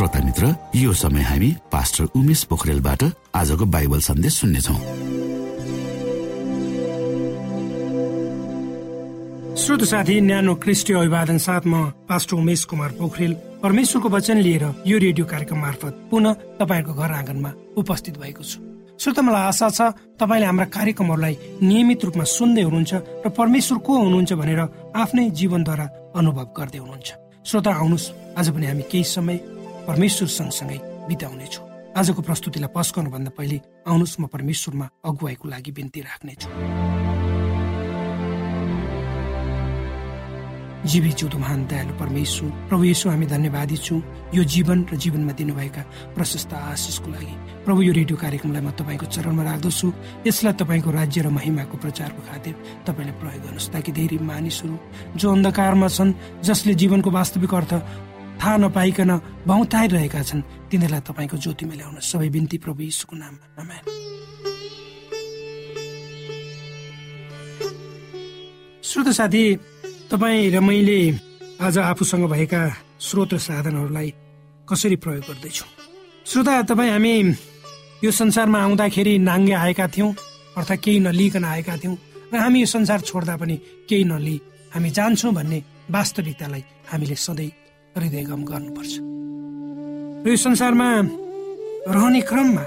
[0.00, 3.02] श्रोता मित्र यो समय हामी पास्टर उमेश पोखरेलबाट
[3.36, 4.74] आजको बाइबल सन्देश सुन्नेछौ।
[9.60, 14.98] श्रोत साथी न्यानो क्रिस्टी अभिवादन साथ म पास्टर उमेश कुमार पोखरेल परमेश्वरको वचन लिएर यो
[15.04, 18.58] रेडियो कार्यक्रम मार्फत पुनः तपाईँहरूको घर आँगनमा उपस्थित भएको छु।
[18.96, 19.80] श्रोत मलाई आशा छ
[20.16, 24.60] तपाईँले हाम्रा कार्यक्रमहरूलाई नियमित रूपमा सुन्दै हुनुहुन्छ र परमेश्वर को हुनुहुन्छ भनेर
[24.96, 25.86] आफ्नै जीवनद्वारा
[26.16, 27.08] अनुभव गर्दै हुनुहुन्छ।
[27.44, 29.59] श्रोता आउनुहोस्। आज पनि हामी केही समय
[29.90, 30.78] परमेश्वर सँगसँगै
[31.10, 31.66] बिताउनेछौँ।
[31.98, 33.56] आजको प्रस्तुतिलाई पस्कनुभन्दा पहिले
[33.90, 36.48] आउनुहोस् म परमेश्वरमा अगुवाईको लागि बिन्ती राख्नेछु।
[40.80, 44.00] जीवी जिउँदो महान दयालु परमेश्वर प्रभु येशू हामी धन्यवादी छौँ।
[44.32, 45.82] यो जीवन र जीवनमा दिनुभएका
[46.16, 47.34] प्रशस्त आशिषको लागि।
[47.66, 49.86] प्रभु यो रेडियो कार्यक्रमलाई म तपाईँको चरणमा राख्दछु।
[50.24, 52.54] यसलाई तपाईँको राज्य र महिमाको प्रचारको खातिर
[52.86, 54.74] तपाईँले प्रयोग गर्नुहोस् ताकि धेरै मानिसहरू
[55.20, 56.16] जो अन्धकारमा छन्
[56.48, 57.72] जसले जीवनको वास्तविक अर्थ
[58.40, 59.10] थाहा नपाइकन
[59.46, 60.40] बहुताइरहेका छन्।
[60.72, 63.76] तिनीहरूलाई तपाईँको ज्योतिमा ल्याउन सबै बिन्ती प्रभु यीशुको नाममा।
[68.80, 69.44] श्रोत साथी
[70.10, 70.98] तपाईँ र मैले
[71.60, 72.62] आज आफूसँग भएका
[72.98, 74.08] स्रोत र साधनहरूलाई
[74.64, 75.64] कसरी प्रयोग गर्दैछु?
[76.26, 77.14] श्रोता तपाईँ हामी
[78.04, 80.10] यो संसारमा आउँदाखेरि नाङ्गे आएका थियौँ
[80.56, 81.96] अर्थात् केही नलिकन आएका थियौँ
[82.32, 83.56] र हामी यो संसार छोड्दा पनि
[83.88, 84.40] केही नलिई
[84.74, 85.58] हामी जान्छौँ भन्ने
[85.92, 87.50] वास्तविकतालाई हामीले सधैँ
[87.96, 88.92] हृदयगम गर्नुपर्छ।
[90.24, 90.88] र यो संसारमा
[91.88, 92.66] रहने क्रममा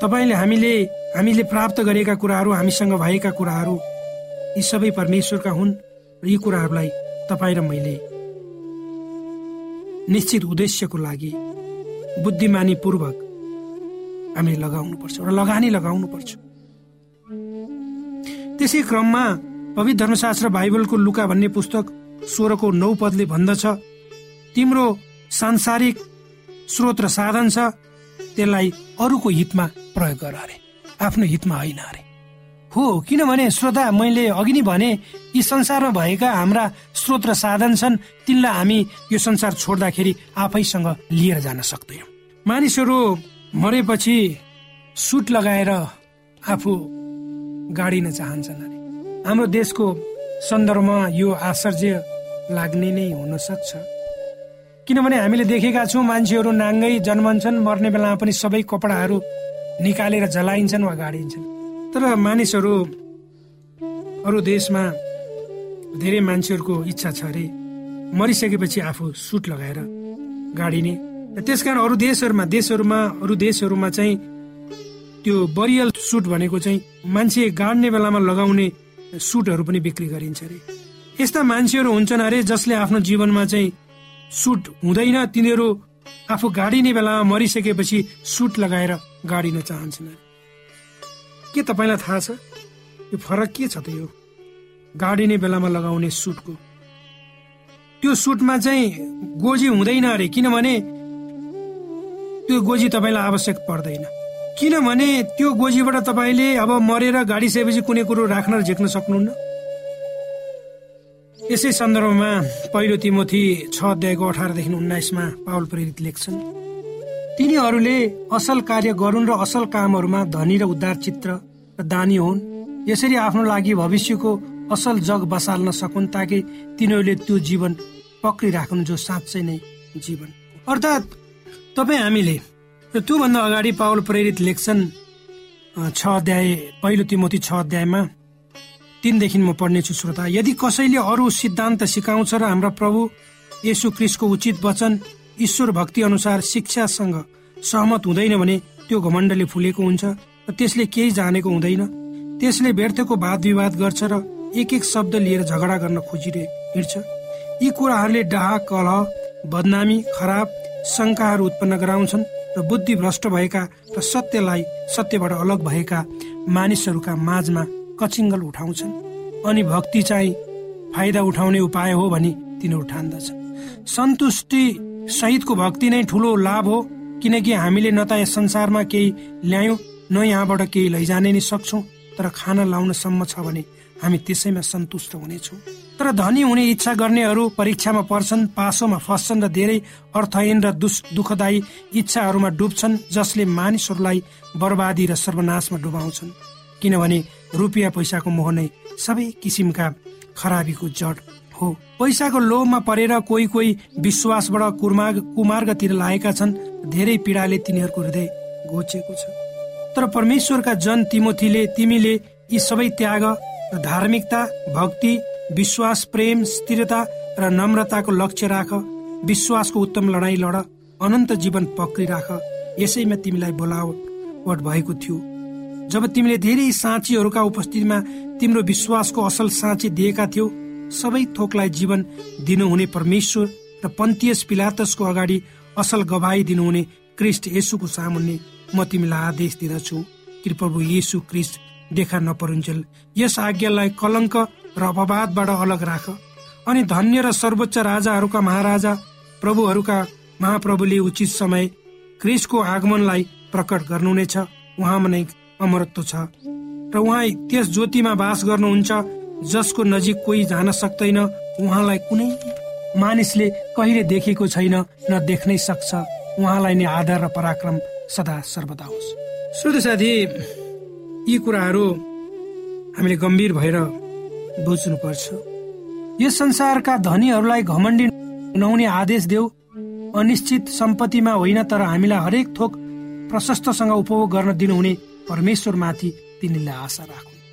[0.00, 0.72] तपाईँले हामीले
[1.16, 3.74] हामीले प्राप्त गरेका कुराहरू हामीसँग भएका कुराहरू
[4.56, 5.72] यी सबै परमेश्वरका हुन्
[6.24, 6.88] र यी कुराहरूलाई
[7.30, 7.96] तपाईँ र मैले
[10.12, 11.32] निश्चित उद्देश्यको लागि
[12.24, 13.16] बुद्धिमानी पूर्वक
[14.36, 16.30] हामीले लगाउनुपर्छ र लगानी लगाउनुपर्छ।
[18.56, 19.24] त्यसै क्रममा
[19.76, 21.84] पवित्र धर्मशास्त्र बाइबलको लुका भन्ने पुस्तक
[22.24, 23.64] सोह्रको नौ पदले भन्दछ।
[24.54, 24.86] तिम्रो
[25.30, 25.96] सांसारिक
[26.68, 27.58] स्रोत र साधन छ।
[28.36, 30.56] त्यसलाई अरूको हितमा प्रयोग गर अरे।
[31.00, 32.00] आफ्नो हितमा होइन अरे।
[32.72, 34.90] हो किनभने श्रोता मैले अघि नै भने
[35.36, 37.96] यी संसारमा भएका हाम्रा स्रोत र साधन छन्।
[38.26, 38.78] तिनलाई हामी
[39.12, 42.08] यो संसार छोड्दाखेरि आफैसँग लिएर जान सक्दैनौँ।
[42.46, 42.98] मानिसहरू
[43.54, 44.16] मरेपछि
[44.96, 45.70] सुट लगाएर
[46.48, 46.72] आफू
[47.72, 48.76] गाडिन चाहन्छन् अरे।
[49.28, 49.84] हाम्रो देशको
[50.40, 51.92] सन्दर्भमा यो आश्चर्य
[52.50, 53.70] लाग्ने नै हुन सक्छ।
[54.86, 59.16] किनभने हामीले देखेका छौँ मान्छेहरू नाङ्गै जन्मन्छन् मर्ने बेलामा पनि सबै कपडाहरू
[59.82, 61.44] निकालेर जलाइन्छन् वा गाडिन्छन्।
[61.92, 62.74] तर मानिसहरू
[64.26, 64.82] अरू देशमा
[66.00, 67.44] धेरै मान्छेहरूको इच्छा छ अरे
[68.18, 69.78] मरिसकेपछि आफू सुट लगाएर
[70.54, 70.94] गाडिने।
[71.36, 74.16] र त्यसकारण अरू देशहरूमा देशहरूमा अरू देशहरूमा चाहिँ
[75.24, 76.80] त्यो बरियल सुट भनेको चाहिँ
[77.14, 78.66] मान्छे गाड्ने बेलामा लगाउने
[79.18, 80.60] सुटहरू पनि बिक्री गरिन्छ अरे।
[81.20, 83.72] यस्ता मान्छेहरू हुन्छन् अरे जसले आफ्नो जीवनमा चाहिँ
[84.32, 85.66] सुट हुँदैन तिनीहरू
[86.30, 88.92] आफू गाडिने बेलामा मरिसकेपछि सुट लगाएर
[89.26, 90.16] गाडिन चाहन्छन् अरे।
[91.54, 92.30] के तपाईँलाई थाहा छ?
[93.12, 94.06] यो फरक के छ त यो?
[94.96, 96.52] गाडिने बेलामा लगाउने सुटको।
[98.02, 98.86] त्यो सुटमा चाहिँ
[99.40, 100.74] गोजी हुँदैन अरे किनभने
[102.46, 104.15] त्यो गोजी तपाईँलाई आवश्यक पर्दैन।
[104.58, 109.28] किनभने त्यो गोजीबाट तपाईँले अब मरेर गाडिसकेपछि कुनै कुरो राख्न र झिक्न सक्नुहुन्न?
[111.38, 112.30] यसै सन्दर्भमा
[112.72, 113.42] पहिलो तिमोथी
[113.74, 116.38] छ अध्यायको अठारदेखि उन्नाइसमा पावल प्रेरित लेख्छन्
[117.36, 117.96] तिनीहरूले
[118.32, 121.28] असल कार्य गरून् र असल कामहरूमा धनी र उद्धार चित्र
[121.78, 122.44] र दानी हुन्
[122.88, 124.30] यसरी आफ्नो लागि भविष्यको
[124.74, 126.38] असल जग बसाल्न सकुन् ताकि
[126.78, 127.72] तिनीहरूले त्यो जीवन
[128.24, 129.58] पक्रिराख्नु जो साँच्चै नै
[130.00, 130.28] जीवन
[130.72, 131.16] अर्थात्
[131.76, 132.36] तपाईँ हामीले
[132.96, 134.80] र त्योभन्दा अगाडि पावल प्रेरित लेख्छन्
[135.92, 136.46] छ अध्याय
[136.82, 138.00] पहिलो तिमोथी छ अध्यायमा
[139.02, 143.00] तिनदेखि म पढ्नेछु श्रोता यदि कसैले अरू सिद्धान्त सिकाउँछ र हाम्रा प्रभु
[143.68, 144.92] येशू क्रिस्टको उचित वचन
[145.46, 147.14] ईश्वर भक्ति अनुसार शिक्षासँग
[147.62, 148.56] सहमत हुँदैन भने
[148.88, 150.04] त्यो घमण्डले फुलेको हुन्छ
[150.48, 151.82] र त्यसले केही जानेको हुँदैन।
[152.40, 154.14] त्यसले व्यर्थको वाद विवाद गर्छ र
[154.56, 156.94] एक एक शब्द लिएर झगडा गर्न खोजिरहे हिँड्छ।
[157.62, 158.98] यी कुराहरूले डाहा कलह
[159.52, 160.48] बदनामी खराब
[160.94, 162.24] शङ्काहरू उत्पन्न गराउँछन्।
[162.56, 163.62] र बुद्धि भ्रष्ट भएका
[163.96, 164.62] र सत्यलाई
[164.96, 166.04] सत्यबाट अलग भएका
[166.48, 167.64] मानिसहरूका माझमा
[168.00, 168.92] कचिङ्गल उठाउँछन्।
[169.46, 170.32] अनि भक्ति चाहिँ
[170.96, 174.62] फाइदा उठाउने उपाय हो भनी तिनीहरू ठान्दछन्। सन्तुष्टि
[175.10, 176.82] सहितको भक्ति नै ठुलो लाभ हो
[177.22, 179.78] किनकि हामीले न त यस संसारमा केही ल्यायौँ
[180.12, 181.82] न यहाँबाट केही लैजाने नै सक्छौँ
[182.18, 183.62] तर खाना लाउन सम्म छ भने
[184.02, 185.58] हामी त्यसैमा सन्तुष्ट हुनेछौँ।
[185.98, 189.78] तर धनी हुने इच्छा गर्नेहरू परीक्षामा पर्छन् पासोमा फस्छन् र धेरै
[190.14, 191.62] अर्थहीन र दुस दुःखदायी
[191.96, 194.18] इच्छाहरूमा डुब्छन् जसले मानिसहरूलाई
[194.56, 196.36] बर्बादी र सर्वनाशमा डुबाउँछन्।
[196.82, 197.18] किनभने
[197.54, 199.86] रुपियाँ पैसाको मोह नै सबै किसिमका
[200.36, 201.16] खराबीको जड
[201.56, 201.66] हो।
[201.98, 206.56] पैसाको लोभमा परेर कोही कोही विश्वासबाट कुर्मार्ग कुमार्गतिर लागेका छन्।
[206.92, 208.26] धेरै पीडाले तिनीहरूको हृदय
[208.68, 209.24] घोचेको छ।
[209.96, 212.14] तर परमेश्वरका जन तिमोथीले तिमीले
[212.52, 213.24] यी सबै त्याग
[213.74, 214.44] धार्मिकता
[214.74, 215.18] भक्ति
[215.52, 217.04] विश्वास प्रेम स्थिरता
[217.38, 218.72] र नम्रताको लक्ष्य राख।
[219.24, 220.56] विश्वासको उत्तम लडाईँ लड।
[221.02, 222.28] अनन्त जीवन पक्रिराख
[222.80, 225.16] यसैमा तिमीलाई बोलावट भएको थियो?
[225.90, 228.00] जब तिमीले धेरै साँचीहरूका उपस्थितिमा
[228.40, 230.48] तिम्रो विश्वासको असल साँची दिएका थियौ
[230.90, 232.04] सबै थोकलाई जीवन
[232.46, 233.46] दिनुहुने परमेश्वर
[233.84, 235.42] र पन्तियस पिलातसको अगाडि
[235.78, 236.82] असल गवाई दिनुहुने
[237.18, 238.38] क्रिस्ट येसुको सामुन्ने
[238.74, 240.04] म तिमीलाई आदेश दिँदछु।
[240.44, 241.54] कि प्रभु येसु क्रिस्ट
[241.92, 242.84] देखा नपरुन्जेल।
[243.16, 244.36] यस आज्ञालाई कलङ्क
[244.78, 246.06] र अपवादबाट अलग राख।
[246.68, 248.92] अनि धन्य र सर्वोच्च राजाहरूका महाराजा
[249.42, 249.98] प्रभुहरूका
[250.42, 251.66] महाप्रभुले उचित समय
[252.20, 254.36] क्रिस्टको आगमनलाई प्रकट गर्नुहुनेछ।
[254.80, 255.22] उहाँमा नै
[255.60, 256.14] अमरत्व छ।
[256.92, 258.90] र उहाँ त्यस ज्योतिमा बास गर्नुहुन्छ
[259.46, 261.18] जसको नजिक कोही जान सक्दैन।
[261.60, 262.28] उहाँलाई कुनै
[262.96, 264.74] मानिसले कहिले देखेको छैन
[265.10, 265.94] न देख्नै सक्छ।
[266.40, 267.76] उहाँलाई नै आदर र पराक्रम
[268.10, 269.08] सदा सर्वदा होस्।
[269.56, 270.10] श्रोत साथी
[271.28, 271.84] यी कुराहरू
[272.96, 273.76] हामीले गम्भीर भएर
[274.66, 275.24] बुझ्नुपर्छ।
[276.22, 278.06] यस संसारका धनीहरूलाई घमण्डी
[278.60, 279.44] नहुने आदेश देऊ
[280.14, 282.72] अनिश्चित सम्पत्तिमा होइन तर हामीलाई हरेक थोक
[283.30, 284.92] प्रशस्तसँग उपभोग गर्न दिनुहुने
[285.28, 287.44] परमेश्वरमाथि तिनीहरूले आशा राखुन्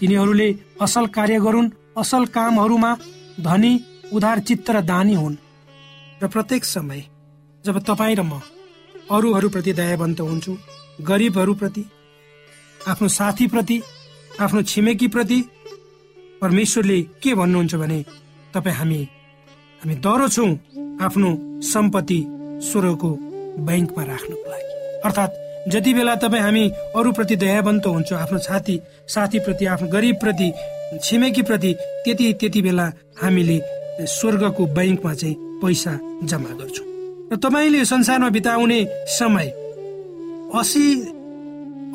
[0.00, 0.48] तिनीहरूले
[0.80, 2.94] असल कार्य गरून् असल कामहरूमा
[3.40, 3.72] धनी
[4.12, 5.36] उधार चित्त र दानी हुन्।
[6.22, 7.04] र प्रत्येक समय
[7.64, 8.40] जब तपाईँ र म
[9.10, 10.52] अरूहरूप्रति दयावन्त हुन्छु
[11.08, 11.84] गरिबहरूप्रति
[12.86, 13.80] आफ्नो साथीप्रति
[14.40, 15.40] आफ्नो छिमेकीप्रति
[16.42, 18.04] परमेश्वरले के भन्नुहुन्छ भने
[18.54, 19.02] तपाईँ हामी
[19.82, 20.50] हामी डह्रो छौँ
[21.06, 21.30] आफ्नो
[21.64, 22.20] सम्पत्ति
[22.68, 23.10] स्वर्गको
[23.66, 24.72] ब्याङ्कमा राख्नको लागि।
[25.06, 26.64] अर्थात् जति बेला तपाईँ हामी
[26.96, 28.80] अरूप्रति दयावन्त हुन्छ आफ्नो साथी
[29.14, 30.52] साथीप्रति आफ्नो गरिबप्रति
[31.04, 32.86] छिमेकीप्रति त्यति त्यति बेला
[33.22, 33.60] हामीले
[34.06, 36.86] स्वर्गको ब्याङ्कमा चाहिँ पैसा जम्मा गर्छौँ।
[37.32, 38.80] र तपाईँले संसारमा बिताउने
[39.18, 39.48] समय
[40.58, 40.84] असी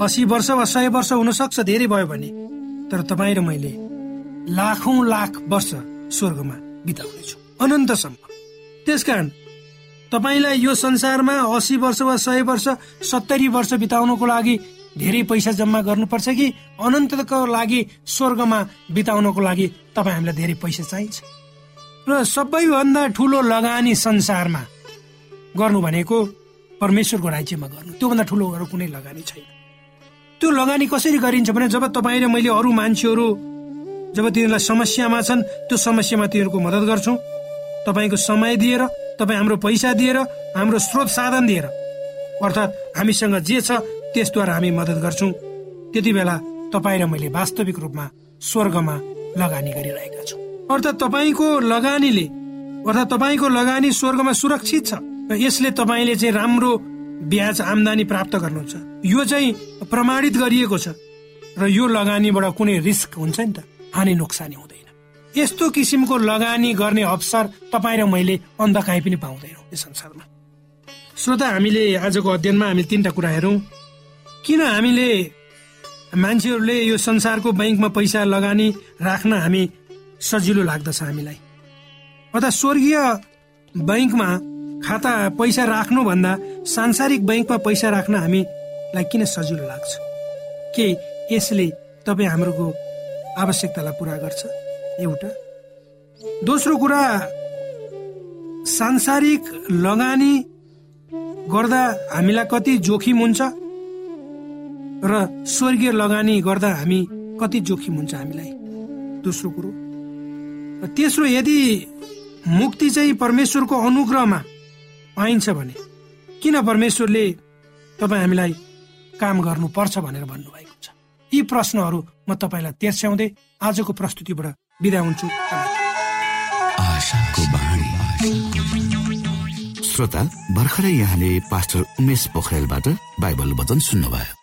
[0.01, 2.29] असी वर्ष वा सय वर्ष हुन सक्छ धेरै भयो भने
[2.89, 3.71] तर तपाईँ र मैले
[4.49, 5.69] लाखौं लाख वर्ष
[6.17, 8.15] स्वर्गमा बिताउनेछु अनन्तसम्म।
[8.85, 9.27] त्यसकारण
[10.11, 12.67] तपाईँलाई यो संसारमा असी वर्ष वा सय वर्ष
[13.11, 14.55] सत्तरी वर्ष बिताउनको लागि
[14.97, 16.47] धेरै पैसा जम्मा गर्नुपर्छ कि
[16.81, 18.59] अनन्तको लागि स्वर्गमा
[18.93, 21.17] बिताउनको लागि तपाईँ हामीलाई धेरै पैसा चाहिन्छ?
[22.09, 24.61] र सबैभन्दा ठुलो लगानी संसारमा
[25.57, 26.17] गर्नु भनेको
[26.81, 29.52] परमेश्वरको राज्यमा गर्नु। त्योभन्दा ठुलो कुनै लगानी छैन।
[30.43, 33.27] त्यो लगानी कसरी गरिन्छ भने जब तपाईँ र मैले अरू मान्छेहरू
[34.11, 37.15] जब तिनीहरूलाई समस्यामा छन् त्यो समस्यामा तिनीहरूको मद्दत गर्छौँ।
[37.87, 38.81] तपाईँको समय दिएर
[39.23, 40.17] तपाईँ हाम्रो पैसा दिएर
[40.59, 41.65] हाम्रो स्रोत साधन दिएर।
[42.43, 43.79] अर्थात् हामीसँग जे छ
[44.11, 45.31] त्यसद्वारा हामी मद्दत गर्छौँ।
[45.95, 46.35] त्यति बेला
[46.75, 48.05] तपाईँ र मैले वास्तविक रूपमा
[48.43, 48.95] स्वर्गमा
[49.39, 52.25] लगानी गरिरहेका छौँ। अर्थात् तपाईँको लगानीले
[52.83, 54.93] अर्थात् तपाईँको लगानी स्वर्गमा सुरक्षित छ।
[55.31, 56.71] र यसले तपाईँले चाहिँ राम्रो
[57.21, 58.73] ब्याज आम्दानी प्राप्त गर्नुहुन्छ।
[59.05, 59.53] यो चाहिँ
[59.85, 60.87] प्रमाणित गरिएको छ।
[61.57, 63.63] र यो लगानीबाट कुनै रिस्क हुन्छ नि त।
[63.95, 64.87] हानि नोक्सानी हुँदैन।
[65.37, 70.23] यस्तो किसिमको लगानी गर्ने अवसर तपाईँ र मैले अन्ध काहीँ पनि पाउँदैनौँ यो संसारमा।
[71.17, 73.57] श्रोता हामीले आजको अध्ययनमा हामीले तिनवटा कुरा हेरौँ।
[74.45, 75.09] किन हामीले
[76.17, 78.67] मान्छेहरूले यो संसारको बैङ्कमा पैसा लगानी
[79.01, 79.69] राख्न हामी
[80.21, 81.37] सजिलो लाग्दछ हामीलाई?
[82.33, 82.97] अर्थात् स्वर्गीय
[83.75, 84.52] बैङ्कमा
[84.85, 86.31] खाता पैसा राख्नुभन्दा
[86.75, 89.91] सांसारिक बैङ्कमा पैसा राख्न हामीलाई किन सजिलो लाग्छ?
[90.75, 90.87] के
[91.35, 91.67] यसले
[92.05, 92.65] तपाईँ हाम्रोको
[93.41, 94.41] आवश्यकतालाई पुरा गर्छ?
[94.99, 95.29] एउटा।
[96.43, 97.01] दोस्रो कुरा
[98.67, 100.33] सांसारिक लगानी
[101.53, 103.41] गर्दा हामीलाई कति जोखिम हुन्छ
[105.03, 105.13] र
[105.47, 106.99] स्वर्गीय लगानी गर्दा हामी
[107.41, 108.51] कति जोखिम हुन्छ हामीलाई?
[109.23, 109.69] दोस्रो कुरो।
[110.87, 111.59] तेस्रो यदि
[112.47, 114.43] मुक्ति चाहिँ परमेश्वरको अनुग्रहमा
[115.17, 115.75] पाइन्छ भने।
[116.41, 117.25] किन परमेश्वरले
[117.99, 118.53] तपाईँ हामीलाई
[119.21, 120.85] काम गर्नुपर्छ भनेर भन्नुभएको छ?
[121.31, 123.27] यी प्रश्नहरू म तपाईँलाई तेर्स्याउँदै
[123.61, 124.47] आजको प्रस्तुतिबाट
[124.81, 125.27] बिदा हुन्छु।
[129.93, 130.21] श्रोता
[130.57, 132.87] भर्खरै यहाँले पास्टर उमेश पोखरेलबाट
[133.21, 134.42] बाइबल वचन सुन्नुभयो।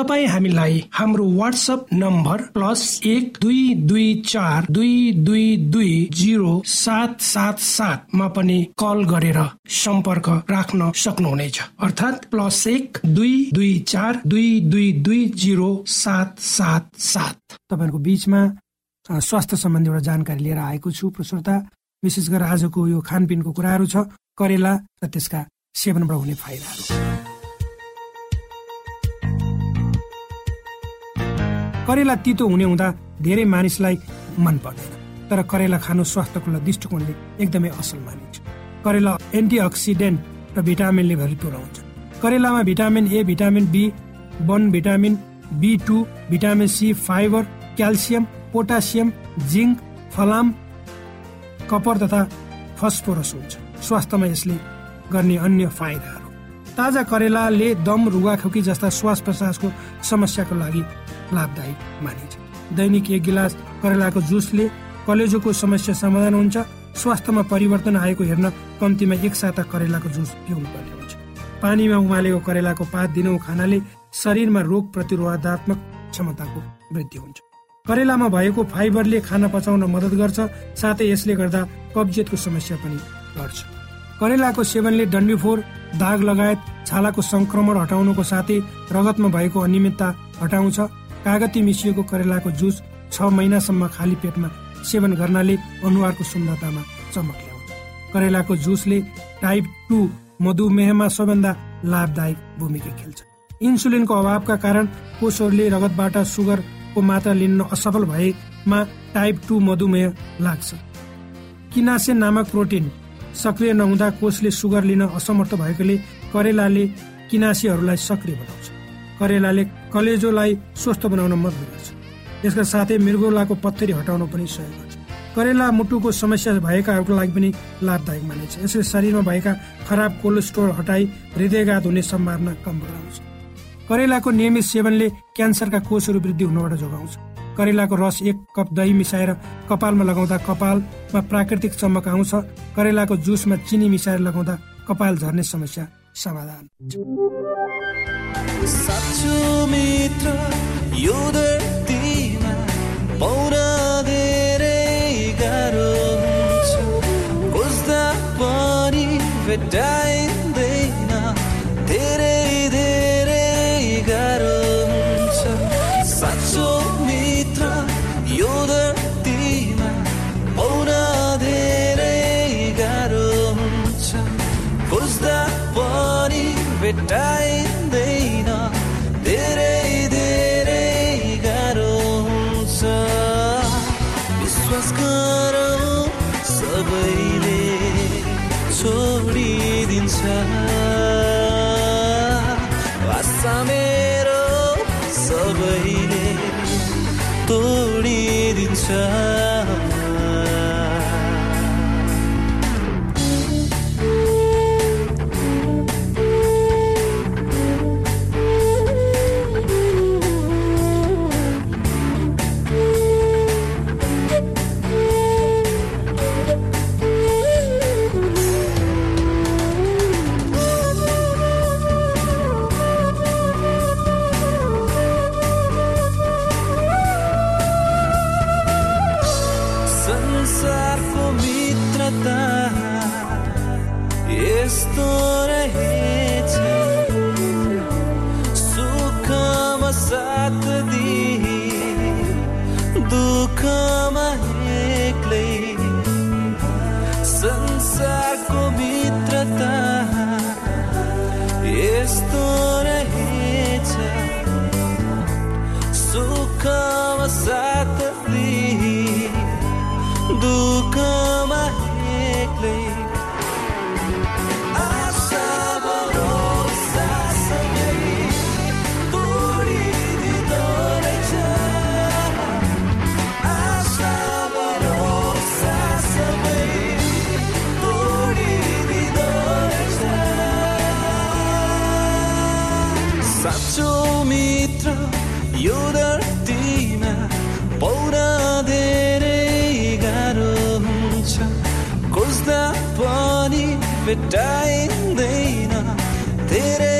[0.00, 7.20] तपाईँ हामीलाई हाम्रो वाट्सएप नम्बर प्लस एक दुई दुई चार दुई दुई दुई जिरो सात
[7.20, 14.48] सात सातमा पनि कल गरेर सम्पर्क राख्न सक्नुहुनेछ। अर्थात् प्लस एक दुई दुई चार दुई
[14.70, 17.36] दुई दुई जिरो सात सात सात।
[17.70, 18.42] तपाईँहरूको बिचमा
[19.06, 21.58] स्वास्थ्य सम्बन्धी एउटा जानकारी लिएर आएको छु श्रोता
[22.02, 24.08] विशेष गरेर आजको यो खानपिनको कुराहरू छ
[24.38, 24.72] करेला
[25.04, 27.39] र त्यसका सेवनबाट हुने फाइदाहरू।
[31.90, 33.96] करेला तितो हुने हुँदा धेरै मानिसलाई
[34.38, 34.90] मन पर्दैन।
[35.26, 38.36] तर करेला खानु स्वास्थ्यको दृष्टिकोणले एकदमै असल मानिन्छ।
[38.84, 40.18] करेला एन्टिअक्सिडेन्ट
[40.56, 41.76] र भिटामिनले भरिपूर्ण हुन्छ।
[42.22, 43.84] करेलामा vitamin A vitamin B
[44.46, 45.14] one vitamin
[45.60, 45.96] B two
[46.30, 47.42] vitamin C fibre
[47.76, 49.08] calcium potassium
[49.50, 49.74] zinc
[50.14, 50.46] फलाम
[51.70, 52.22] कपर तथा
[52.78, 54.56] फस्फोरस हुन्छ। स्वास्थ्यमा यसले
[55.10, 56.28] गर्ने अन्य फाइदाहरू।
[56.78, 59.68] ताजा करेलाले दम रुगाखोकी जस्ता श्वास प्रश्वासको
[60.10, 60.82] समस्याको लागि
[61.34, 62.34] लाभदायी मानिन्छ।
[62.76, 64.66] दैनिक एक गिलास करेलाको जुसले
[65.06, 66.56] कलेजोको समस्या समाधान हुन्छ
[67.00, 68.46] स्वास्थ्यमा परिवर्तन आएको हेर्न
[68.80, 71.12] कम्तीमा एक साता करेलाको जुस पिउनु पर्ने हुन्छ।
[71.62, 73.78] पानीमा उमालेको करेलाको पात दिनौ खानाले
[74.22, 75.78] शरीरमा रोग प्रतिरोधात्मक
[76.12, 76.60] क्षमताको
[76.94, 77.38] वृद्धि हुन्छ।
[77.86, 80.38] करेलामा भएको फाइबरले खाना पचाउन मद्दत गर्छ
[80.80, 81.60] साथै यसले गर्दा
[81.96, 82.98] कब्जियतको समस्या पनि
[83.40, 83.58] घट्छ
[84.20, 85.58] करेलाको सेवनले डन्डीफोर
[85.96, 88.58] दाग लगायत छालाको संक्रमण हटाउनुको साथै
[88.92, 90.08] रगतमा भएको अनियमितता
[90.42, 90.78] हटाउँछ
[91.24, 94.48] कागती मिसिएको करेलाको जुस छ महिनासम्म खाली पेटमा
[94.90, 96.82] सेवन गर्नाले अनुहारको सुन्दरतामा
[97.14, 99.00] चमक ल्याउँछ। करेलाको जुसले
[99.42, 99.98] टाइप टू
[100.42, 101.50] मधुमेहमा सबभन्दा
[101.84, 103.18] लाभदायक भूमिका खेल्छ।
[103.60, 104.86] इन्सुलिनको अभावका कारण
[105.20, 108.78] कोषहरूले रगतबाट सुगरको मात्रा लिन असफल भएमा
[109.14, 110.06] टाइप टू मधुमेह
[110.40, 110.74] लाग्छ।
[111.74, 112.90] किनासे नामक प्रोटिन
[113.34, 115.96] सक्रिय नहुँदा कोषले सुगर लिन असमर्थ भएकोले
[116.32, 116.86] करेलाले
[117.30, 118.79] किनासीहरूलाई सक्रिय बनाउँछ।
[119.20, 121.88] करेलाले कलेजोलाई स्वस्थ बनाउन मद्दत गर्छ।
[122.44, 124.94] यसका साथै मृगौलाको पत्थरी हटाउन पनि सहयोग गर्छ।
[125.36, 127.48] करेला मुटुको समस्या भएकाहरूको लागि पनि
[127.82, 129.52] लाभदायक मानिन्छ। यसले शरीरमा भएका
[129.88, 131.04] खराब कोलेस्ट्रोल हटाई
[131.36, 133.16] हृदयघात हुने सम्भावना कम गराउँछ।
[133.88, 137.12] करेलाको नियमित सेवनले क्यान्सरका कोषहरू वृद्धि हुनबाट जोगाउँछ।
[137.58, 139.30] करेलाको रस एक कप दही मिसाएर
[139.68, 142.32] कपालमा लगाउँदा कपालमा प्राकृतिक चमक आउँछ।
[142.76, 144.54] करेलाको जुसमा चिनी मिसाएर लगाउँदा
[144.88, 145.84] कपाल झर्ने समस्या
[146.16, 146.64] समाधान
[148.72, 150.26] साँचो मित्र
[151.04, 152.52] यो धरतीमा
[153.20, 153.54] पाउन
[154.08, 154.86] धेरै
[155.40, 156.72] गाह्रो हुन्छ।
[157.54, 158.02] खोज्दा
[158.40, 159.06] पनि
[159.46, 160.29] भेटाइँदैन
[198.90, 199.29] 着。
[294.10, 295.70] धेरै
[296.50, 296.99] धेरै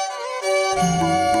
[0.77, 1.40] यो